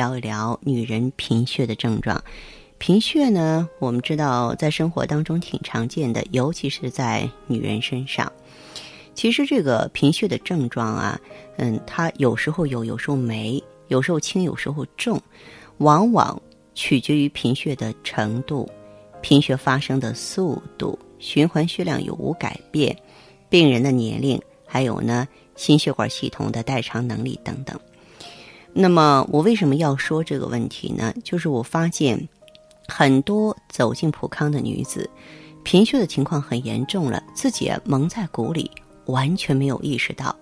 [0.00, 2.24] 聊一聊女人贫血的症状。
[2.78, 8.32] 贫血呢，我们知道在生活当中挺常见的，尤其是在女人身上。
[9.14, 11.20] 其实这个贫血的症状啊，
[11.58, 15.20] 嗯，它有时候有，有时候没，有时候轻，有时候重，
[15.76, 16.40] 往往
[16.72, 18.66] 取决于贫血的程度、
[19.20, 22.96] 贫血发生的速度、循环血量有无改变、
[23.50, 27.78] 病人的年龄，还有呢心血管系统的代偿能力等等。
[28.72, 31.12] 那么我为什么要说这个问题呢？
[31.24, 32.28] 就是我发现
[32.86, 35.10] 很多走进普康的女子，
[35.64, 38.70] 贫血的情况很严重了，自己蒙在鼓里，
[39.06, 40.34] 完全没有意识到。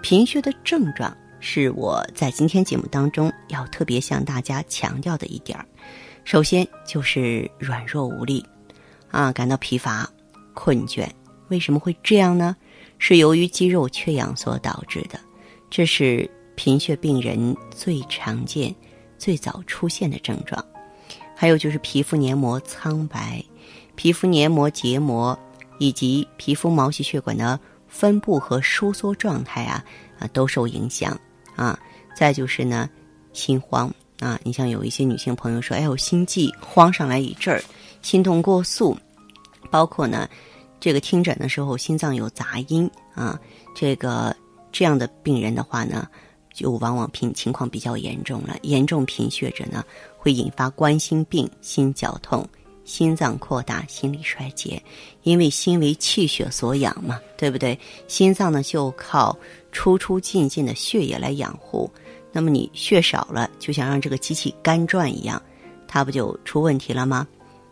[0.00, 5.66] 贫血的症状是我在今天节目当中要特别向大家强调的一点儿。
[6.22, 8.46] 首先就是软弱无力，
[9.10, 10.08] 啊，感到疲乏、
[10.54, 11.08] 困倦。
[11.48, 12.56] 为什么会这样呢？
[12.98, 15.18] 是由于肌肉缺氧所导致的。
[15.68, 16.30] 这是。
[16.62, 18.74] 贫血病人最常见、
[19.16, 20.62] 最早出现的症状，
[21.34, 23.42] 还有就是皮肤黏膜苍白、
[23.94, 25.38] 皮肤黏膜结膜
[25.78, 27.58] 以及皮肤毛细血管的
[27.88, 29.82] 分布和收缩状态啊
[30.18, 31.18] 啊都受影响
[31.56, 31.80] 啊。
[32.14, 32.90] 再就是呢，
[33.32, 37.64] 心慌啊，你像有一些女性朋友说，哎，我心悸慌上来一阵儿，
[38.02, 38.94] 心动过速，
[39.70, 40.28] 包括呢，
[40.78, 43.40] 这个听诊的时候心脏有杂音啊，
[43.74, 44.36] 这个
[44.70, 46.06] 这样的病人的话呢。
[46.52, 49.84] 就往往贫情况比较严重了，严重贫血者呢，
[50.18, 52.46] 会引发冠心病、心绞痛、
[52.84, 54.82] 心脏扩大、心力衰竭。
[55.22, 57.78] 因为心为气血所养嘛，对不对？
[58.08, 59.36] 心脏呢就靠
[59.70, 61.90] 出出进进的血液来养护。
[62.32, 65.40] 那么你血少了，就想让这个机器干转一样，
[65.88, 67.26] 它不就出问题了吗？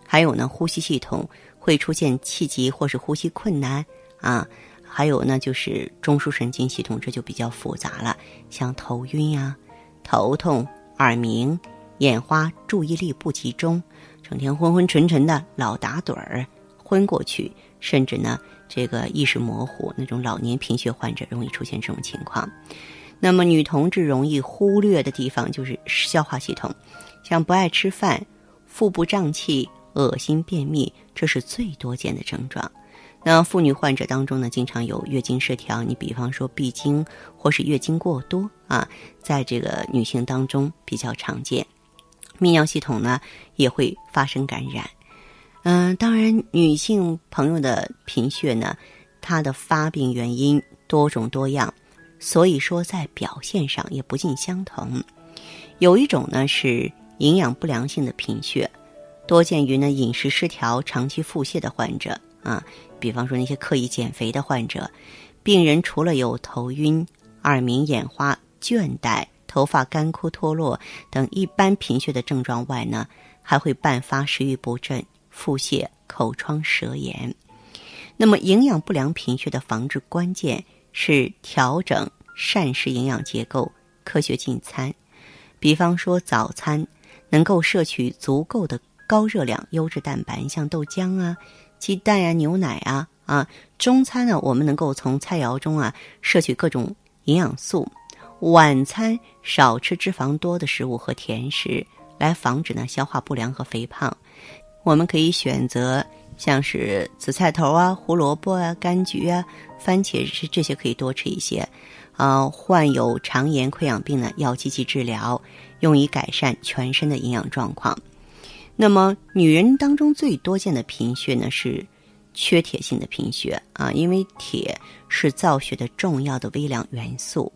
[0.06, 1.28] 还有呢，呼吸系统
[1.58, 3.84] 会出现气急或是呼吸困难
[4.20, 4.46] 啊。
[4.88, 8.16] 还有呢，就是中枢神经系统，这就比较复杂了，
[8.50, 9.56] 像头晕呀、
[10.02, 10.66] 头痛、
[10.98, 11.58] 耳鸣、
[11.98, 13.80] 眼花、注意力不集中，
[14.22, 16.44] 整天昏昏沉沉的，老打盹儿、
[16.76, 18.38] 昏过去，甚至呢，
[18.68, 22.50] 这个意识模糊，那种老年贫血患者容易出现这种情况。
[23.20, 26.74] 那么女同志容易忽略的地方就是消化系统，
[27.22, 28.24] 像不爱吃饭、
[28.66, 32.70] 腹部胀气、恶心、便秘，这是最多见的症状。
[33.24, 37.04] 那妇女患者当中呢，经常有月经失调，你比方说闭经
[37.36, 38.88] 或是月经过多啊，
[39.20, 41.66] 在这个女性当中比较常见。
[42.38, 43.20] 泌尿系统呢
[43.56, 44.88] 也会发生感染。
[45.64, 48.76] 嗯，当然，女性朋友的贫血呢，
[49.20, 51.74] 它的发病原因多种多样，
[52.20, 55.02] 所以说在表现上也不尽相同。
[55.80, 58.70] 有一种呢是营养不良性的贫血，
[59.26, 62.64] 多见于呢饮食失调、长期腹泻的患者啊。
[63.00, 64.90] 比方说那些刻意减肥的患者，
[65.42, 67.06] 病人除了有头晕、
[67.44, 70.78] 耳鸣、眼花、倦怠、头发干枯脱落
[71.10, 73.06] 等一般贫血的症状外呢，
[73.42, 77.34] 还会伴发食欲不振、腹泻、口疮、舌炎。
[78.16, 83.70] 那么，营养不良贫血的防治关键是调整膳食营养结构，
[84.02, 84.92] 科学进餐。
[85.60, 86.84] 比方说，早餐
[87.30, 91.36] 能够摄取足够的高热量优质蛋白，像豆浆啊。
[91.78, 93.46] 鸡蛋呀，牛奶啊，啊，
[93.78, 96.94] 中餐呢，我们能够从菜肴中啊摄取各种
[97.24, 97.86] 营养素。
[98.40, 101.84] 晚餐少吃脂肪多的食物和甜食，
[102.18, 104.16] 来防止呢消化不良和肥胖。
[104.84, 106.04] 我们可以选择
[106.36, 109.44] 像是紫菜头啊、胡萝卜啊、柑橘啊、
[109.78, 111.68] 番茄这这些可以多吃一些。
[112.16, 115.40] 啊，患有肠炎、溃疡病呢，要积极治疗，
[115.80, 117.96] 用以改善全身的营养状况。
[118.80, 121.84] 那么，女人当中最多见的贫血呢是
[122.32, 124.78] 缺铁性的贫血啊，因为铁
[125.08, 127.52] 是造血的重要的微量元素，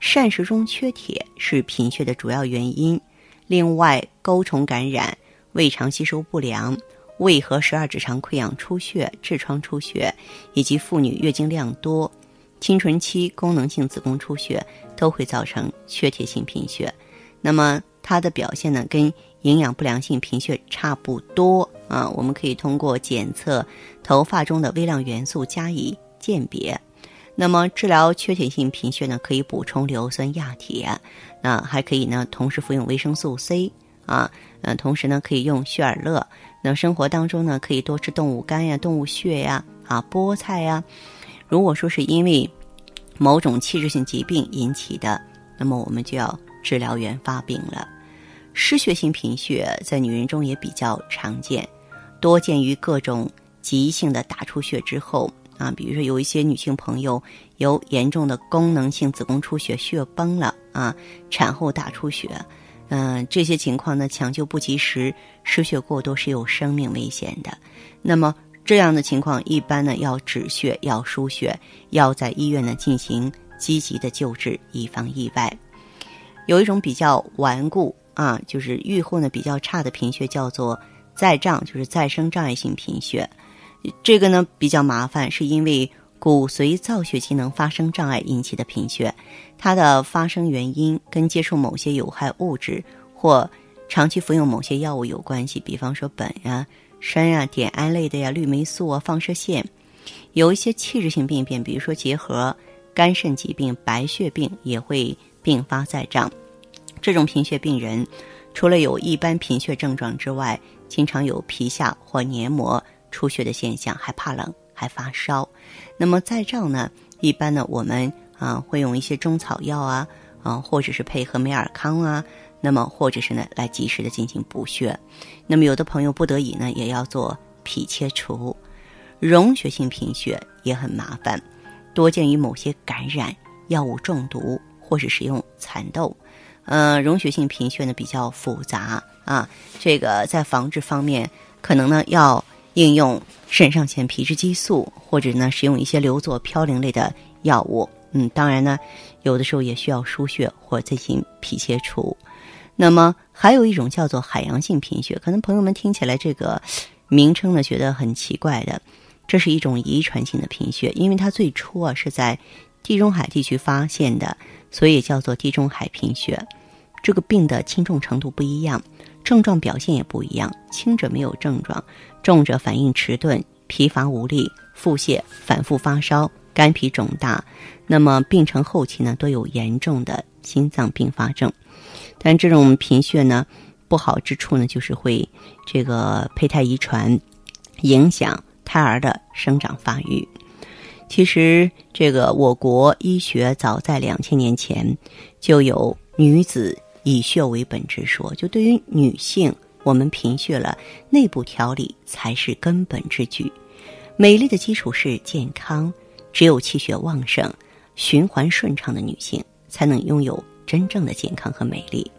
[0.00, 3.00] 膳食中缺铁是贫血的主要原因。
[3.46, 5.16] 另外，钩虫感染、
[5.52, 6.76] 胃肠吸收不良、
[7.20, 10.14] 胃和十二指肠溃疡出血、痔疮出血，
[10.52, 12.10] 以及妇女月经量多、
[12.60, 14.62] 青春期功能性子宫出血，
[14.94, 16.92] 都会造成缺铁性贫血。
[17.40, 19.12] 那么它的表现呢，跟
[19.42, 22.08] 营养不良性贫血差不多啊。
[22.10, 23.66] 我们可以通过检测
[24.04, 26.80] 头发中的微量元素加以鉴别。
[27.34, 30.88] 那么治疗缺铁性贫血呢，可以补充硫酸亚铁，
[31.42, 33.72] 那还可以呢，同时服用维生素 C
[34.06, 34.30] 啊，
[34.60, 36.24] 嗯，同时呢，可以用血尔乐。
[36.62, 40.84] 那生活当中呢，可以多吃动物肝呀、动物血呀、啊菠菜呀。
[41.48, 42.48] 如果说是因为
[43.18, 45.20] 某种器质性疾病引起的，
[45.58, 47.88] 那么我们就要治疗原发病了。
[48.58, 51.68] 失血性贫血在女人中也比较常见，
[52.20, 53.30] 多见于各种
[53.60, 55.30] 急性的大出血之后。
[55.58, 57.22] 啊，比如说有一些女性朋友
[57.56, 60.94] 有严重的功能性子宫出血，血崩了啊，
[61.30, 62.28] 产后大出血，
[62.88, 65.14] 嗯，这些情况呢，抢救不及时，
[65.44, 67.56] 失血过多是有生命危险的。
[68.02, 68.34] 那么
[68.66, 71.58] 这样的情况，一般呢要止血，要输血，
[71.88, 75.50] 要在医院呢进行积极的救治，以防意外。
[76.44, 80.80] 有一种比较顽固啊，就是愈后呢比较差的贫血，叫做
[81.14, 83.28] 再障，就是再生障碍性贫血。
[84.02, 89.14] 这个呢比较麻烦，是因为骨髓造血机能发生障碍引起的贫血，
[89.58, 92.82] 它的发生原因跟接触某些有害物质
[93.14, 93.48] 或
[93.86, 96.66] 长期服用某些药物有关系，比方说苯呀、
[97.00, 99.64] 砷啊、碘胺类的呀、氯霉素啊、放射线。
[100.32, 102.56] 有一些器质性病变，比如说结核、
[102.94, 106.30] 肝肾疾病、白血病也会并发再障。
[107.06, 108.04] 这种贫血病人，
[108.52, 110.58] 除了有一般贫血症状之外，
[110.88, 112.82] 经常有皮下或黏膜。
[113.12, 115.48] 出血的现象，还怕冷，还发烧。
[115.96, 116.90] 那么再照呢？
[117.20, 120.04] 一般呢，我们啊会用一些中草药啊，
[120.42, 122.24] 啊或者是配合美尔康啊，
[122.60, 124.98] 那么或者是呢来及时的进行补血。
[125.46, 128.54] 那么有的朋友不得已呢，也要做脾切除。
[129.20, 131.40] 溶血性贫血也很麻烦，
[131.94, 133.32] 多见于某些感染、
[133.68, 136.14] 药物中毒或是使用蚕豆。
[136.66, 139.48] 呃，溶血性贫血呢比较复杂啊，
[139.80, 141.30] 这个在防治方面
[141.60, 142.44] 可能呢要。
[142.76, 143.18] 应用
[143.48, 147.10] 肾上腺皮质激素，或者呢使用一些硫唑嘌呤类的
[147.40, 147.88] 药物。
[148.12, 148.78] 嗯，当然呢，
[149.22, 152.14] 有的时候也需要输血或进行脾切除。
[152.76, 156.60] 那么还有一种叫做海洋性贫血，可能朋友们听起来这个
[157.08, 158.78] 名称呢觉得很奇怪的，
[159.26, 162.38] 这是一种遗传性的贫血，因为它最初啊是在
[162.82, 164.36] 地中海地区发现的，
[164.76, 166.38] 所以叫做地中海贫血。
[167.02, 168.82] 这个病的轻重程度不一样。
[169.24, 171.82] 症状表现也不一样，轻者没有症状，
[172.22, 177.42] 重者反应迟钝、疲乏无力、腹泻、反复发烧、肝脾肿大。
[177.86, 181.50] 那么病程后期呢，都有严重的心脏并发症。
[182.18, 183.46] 但这种贫血呢，
[183.88, 185.26] 不好之处呢，就是会
[185.64, 187.18] 这个胚胎遗传，
[187.80, 190.28] 影响胎儿的生长发育。
[191.08, 194.96] 其实，这个我国医学早在两千年前
[195.40, 196.76] 就有女子。
[197.08, 199.54] 以血为本之说，就对于女性，
[199.84, 200.76] 我们贫血了，
[201.08, 203.48] 内部调理才是根本之举。
[204.16, 205.94] 美丽的基础是健康，
[206.32, 207.48] 只有气血旺盛、
[207.94, 212.10] 循环顺畅的女性，才能拥有真正的健康和美丽。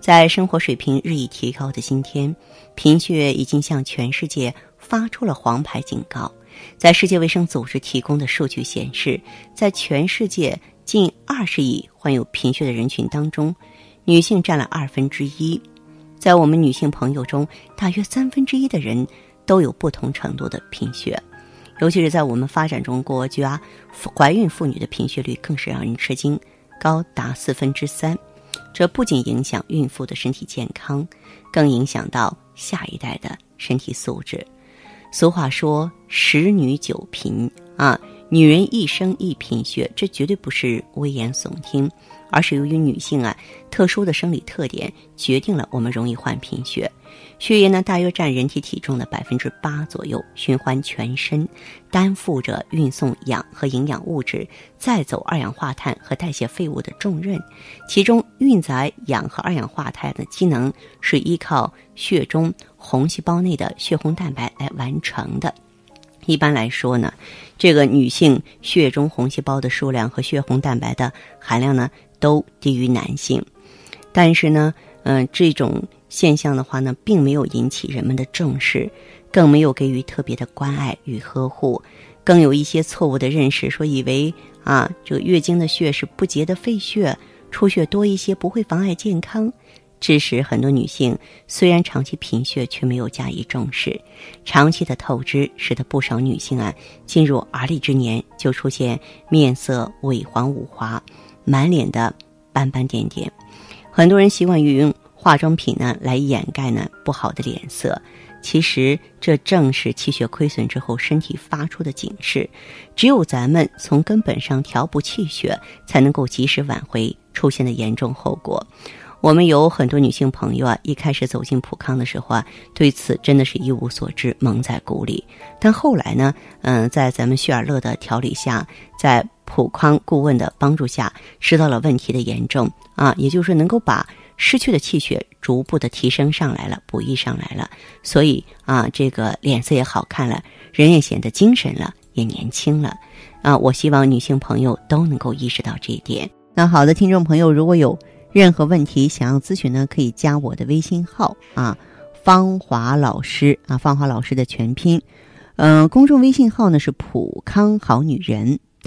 [0.00, 2.34] 在生活水平日益提高的今天，
[2.74, 6.28] 贫血已经向全世界发出了黄牌警告。
[6.76, 9.20] 在世界卫生组织提供的数据显示，
[9.54, 13.54] 在全世界近二十亿患有贫血的人群当中，
[14.04, 15.60] 女性占了二分之一，
[16.18, 17.46] 在我们女性朋友中，
[17.76, 19.06] 大约三分之一的人
[19.44, 21.20] 都有不同程度的贫血，
[21.80, 23.60] 尤其是在我们发展中国家，
[24.14, 26.38] 怀孕妇女的贫血率更是让人吃惊，
[26.80, 28.16] 高达四分之三。
[28.72, 31.06] 这不仅影响孕妇的身体健康，
[31.52, 34.44] 更影响到下一代的身体素质。
[35.10, 37.98] 俗话说“十女九贫”啊。
[38.30, 41.90] 女人一生一贫血，这绝对不是危言耸听，
[42.30, 43.36] 而是由于女性啊
[43.70, 46.90] 特殊的生理特点决定了我们容易患贫血。
[47.38, 51.48] 血液呢大约占人体体重的百分之八左右，循环全身，
[51.90, 57.40] 担负着运送氧和营养物质、再走二氧化碳和代谢废物的重任。
[57.88, 65.54] 其中运载氧和二氧化碳的机能是依靠血中红细胞内的血红蛋白来完成的。
[66.26, 67.14] 一般来说呢，
[67.56, 73.44] 这个女性血中红细胞的数量和血红蛋白的含量呢都低于男性，
[74.12, 74.72] 但是呢，
[75.04, 78.90] 嗯，这种现象的话呢，并没有引起人们的重视，
[79.32, 81.80] 更没有给予特别的关爱与呵护，
[82.24, 84.32] 更有一些错误的认识，说以为
[84.64, 87.16] 啊，这个月经的血是不洁的废血，
[87.50, 89.50] 出血多一些不会妨碍健康，
[90.00, 93.98] 致使很多女性虽然长期贫血，却没有加以重视。
[94.44, 96.74] 长期的透支，使得不少女性啊，
[97.06, 98.98] 进入而立之年就出现
[99.30, 101.02] 面色萎黄无华，
[101.48, 102.14] 满脸的
[102.52, 103.30] 斑斑点点。
[103.90, 108.00] 很多人习惯于用化妆品呢来掩盖呢不好的脸色。
[108.40, 112.48] 其实这正是气血亏损之后身体发出的警示，
[112.94, 118.64] 只有咱们从根本上调补气血，才能够及时挽回出现的严重后果。
[119.20, 125.24] 我们有很多女性朋友啊，一开始走进普康的时候啊，对此真的是一无所知，蒙在鼓里。
[125.60, 128.64] 但后来呢，嗯，在咱们旭尔乐的调理下，
[128.96, 134.06] 在普康顾问的帮助下，知道了问题的严重啊，也就是能够把。
[134.40, 137.68] 失去的气血逐步的提升上来了，补益上来了，
[138.04, 140.40] 所以啊，这个脸色也好看了，
[140.72, 142.94] 人也显得精神了，也年轻了，
[143.42, 146.30] 啊，我希望女性朋友都能够意识到这一点。
[146.54, 147.98] 那好的，听众朋友，如果有
[148.30, 151.76] 任何问题想要咨询呢，可以加我的微信号啊，
[152.22, 155.02] 芳华老师啊，芳华老师的全拼，
[155.56, 158.60] 嗯，公众微信号呢是普康好女人。